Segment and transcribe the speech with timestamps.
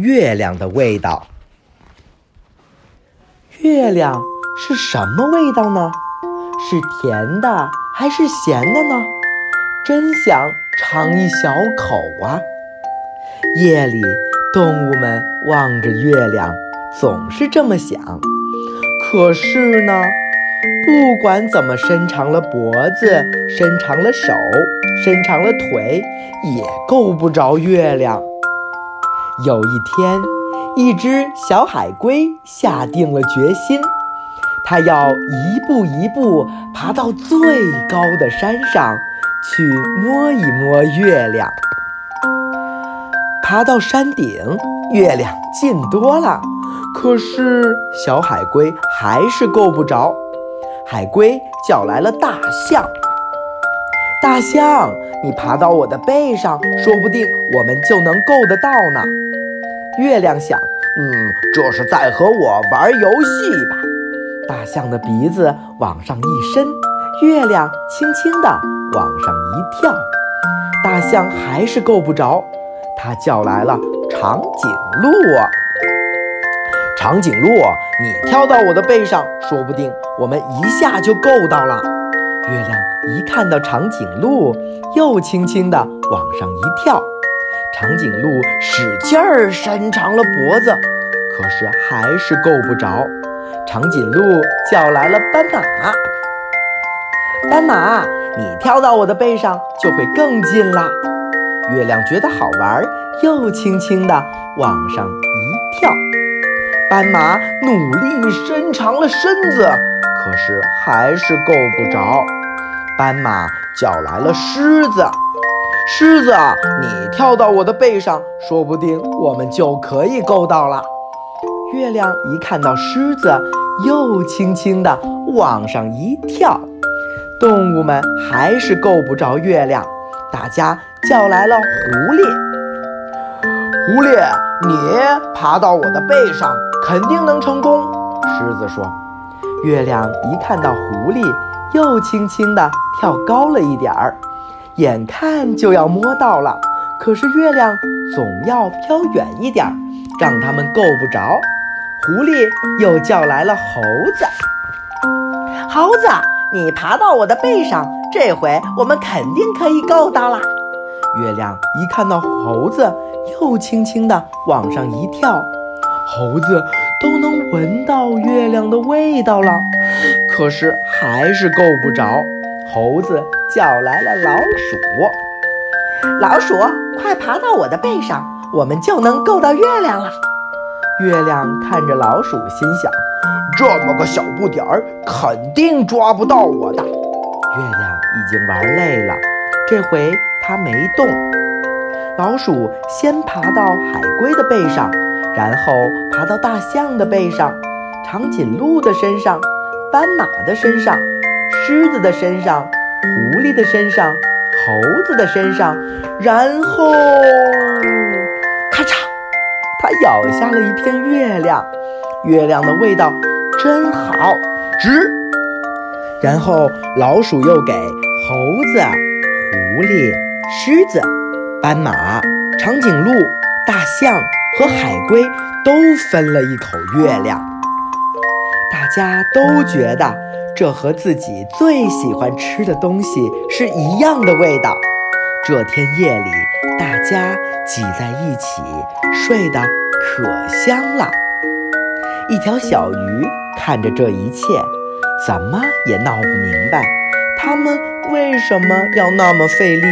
[0.00, 1.26] 月亮的味道。
[3.60, 4.22] 月亮
[4.56, 5.90] 是什么味道呢？
[6.58, 9.04] 是甜的还是咸的呢？
[9.84, 12.40] 真想尝一小口啊！
[13.54, 14.04] 夜里，
[14.52, 16.54] 动物们望着月亮，
[17.00, 18.20] 总是这么想。
[19.00, 20.10] 可是呢，
[20.84, 24.36] 不管怎么伸长了脖子，伸长了手，
[25.04, 26.02] 伸长了腿，
[26.42, 28.22] 也够不着月亮。
[29.46, 30.20] 有一天，
[30.76, 33.80] 一只小海龟下定了决心，
[34.64, 36.44] 它要一步一步
[36.74, 37.38] 爬到最
[37.88, 38.96] 高的山上
[39.44, 39.62] 去
[40.02, 41.48] 摸一摸月亮。
[43.44, 44.26] 爬到山顶，
[44.92, 46.40] 月亮近多了，
[46.96, 47.62] 可是
[48.04, 50.12] 小海龟还是够不着。
[50.84, 52.84] 海龟叫来了大象
[54.20, 59.04] ：“大象，你爬到我的背上，说不定我们就能够得到呢。”
[59.98, 60.60] 月亮想
[60.98, 63.76] ：“嗯，这是在和我玩游戏吧？”
[64.48, 66.66] 大象的鼻子往上一伸，
[67.22, 68.60] 月亮轻轻地
[68.92, 69.94] 往上一跳，
[70.82, 72.42] 大象还是够不着。
[72.96, 73.78] 它叫来了
[74.10, 75.12] 长颈鹿
[76.98, 77.48] ：“长颈鹿，
[78.00, 81.80] 你跳到我的背上，说不定我们一下就够到了。”
[82.50, 84.56] 月亮一看到长颈鹿，
[84.96, 85.78] 又轻轻地
[86.10, 87.02] 往上一跳。
[87.74, 90.70] 长颈鹿使劲儿伸长了脖子，
[91.36, 93.06] 可是还是够不着。
[93.66, 94.40] 长颈鹿
[94.70, 95.92] 叫来了斑马
[97.50, 100.88] ：“斑马，你跳到我的背上就会更近啦。”
[101.76, 102.82] 月亮觉得好玩，
[103.22, 104.14] 又轻轻地
[104.56, 105.92] 往上一跳。
[106.88, 112.24] 斑马努力伸长了身子，可是还是够不着。
[112.98, 113.46] 斑马
[113.80, 115.06] 叫来了狮子。
[115.86, 116.34] 狮子，
[116.80, 120.82] 你跳到我的背上，说不定我们就可以够到了。
[121.72, 123.32] 月亮一看到狮子，
[123.86, 126.60] 又轻轻地往上一跳。
[127.38, 129.86] 动物们还是够不着月亮，
[130.32, 130.76] 大家
[131.08, 132.24] 叫来了狐狸。
[133.86, 134.10] 狐狸，
[134.66, 134.74] 你
[135.36, 136.52] 爬到我的背上，
[136.84, 137.80] 肯定能成功。
[138.24, 138.84] 狮子说。
[139.64, 141.20] 月亮一看到狐狸，
[141.74, 142.70] 又轻轻地
[143.00, 144.16] 跳高了一点儿。
[144.76, 146.56] 眼看就要摸到了，
[147.00, 147.76] 可是月亮
[148.14, 149.72] 总要飘远一点儿，
[150.20, 151.40] 让他们够不着。
[152.06, 152.48] 狐狸
[152.80, 153.60] 又叫来了猴
[154.18, 154.24] 子
[155.68, 156.06] ：“猴子，
[156.54, 160.40] 你爬到我的背上，这回我们肯定可以够到了。”
[161.20, 162.94] 月亮一看到猴子，
[163.40, 165.42] 又轻轻地往上一跳，
[166.06, 166.62] 猴子
[167.00, 169.60] 都能闻到月亮的味道了，
[170.28, 172.24] 可是还是够不着。
[172.74, 173.22] 猴子
[173.54, 174.76] 叫来了老鼠，
[176.20, 176.54] 老鼠，
[177.00, 180.10] 快爬到我的背上，我们就能够到月亮了。
[181.04, 182.90] 月亮看着老鼠，心想：
[183.56, 186.82] 这么个小不点儿，肯定抓不到我的。
[186.82, 186.90] 月
[187.78, 189.14] 亮已经玩累了，
[189.68, 191.06] 这回它没动。
[192.18, 194.90] 老鼠先爬到海龟的背上，
[195.36, 197.54] 然后爬到大象的背上，
[198.06, 199.40] 长颈鹿的身上，
[199.92, 200.98] 斑马的身上。
[201.66, 202.66] 狮子的身上，
[203.02, 204.14] 狐狸的身上，
[204.66, 205.76] 猴子的身上，
[206.20, 206.92] 然后，
[208.70, 208.94] 咔嚓，
[209.78, 211.64] 它咬下了一片月亮。
[212.24, 213.12] 月亮的味道
[213.62, 214.34] 真好，
[214.80, 215.08] 值。
[216.20, 217.72] 然后老鼠又给
[218.28, 218.34] 猴
[218.74, 220.12] 子、狐狸、
[220.50, 221.00] 狮子、
[221.62, 222.20] 斑马、
[222.58, 223.12] 长颈鹿、
[223.66, 224.20] 大象
[224.58, 225.22] 和海龟
[225.64, 225.72] 都
[226.10, 227.40] 分了一口月亮。
[228.72, 230.28] 大家都觉得。
[230.56, 233.08] 这和自己最喜欢吃的东西
[233.48, 234.76] 是一样的味道。
[235.46, 236.30] 这天夜里，
[236.76, 238.60] 大家挤在一起
[239.14, 241.08] 睡得可香了。
[242.28, 243.24] 一条小鱼
[243.56, 244.42] 看着这一切，
[245.24, 246.84] 怎么也闹不明白，
[247.36, 247.78] 它们
[248.10, 249.86] 为什么要那么费力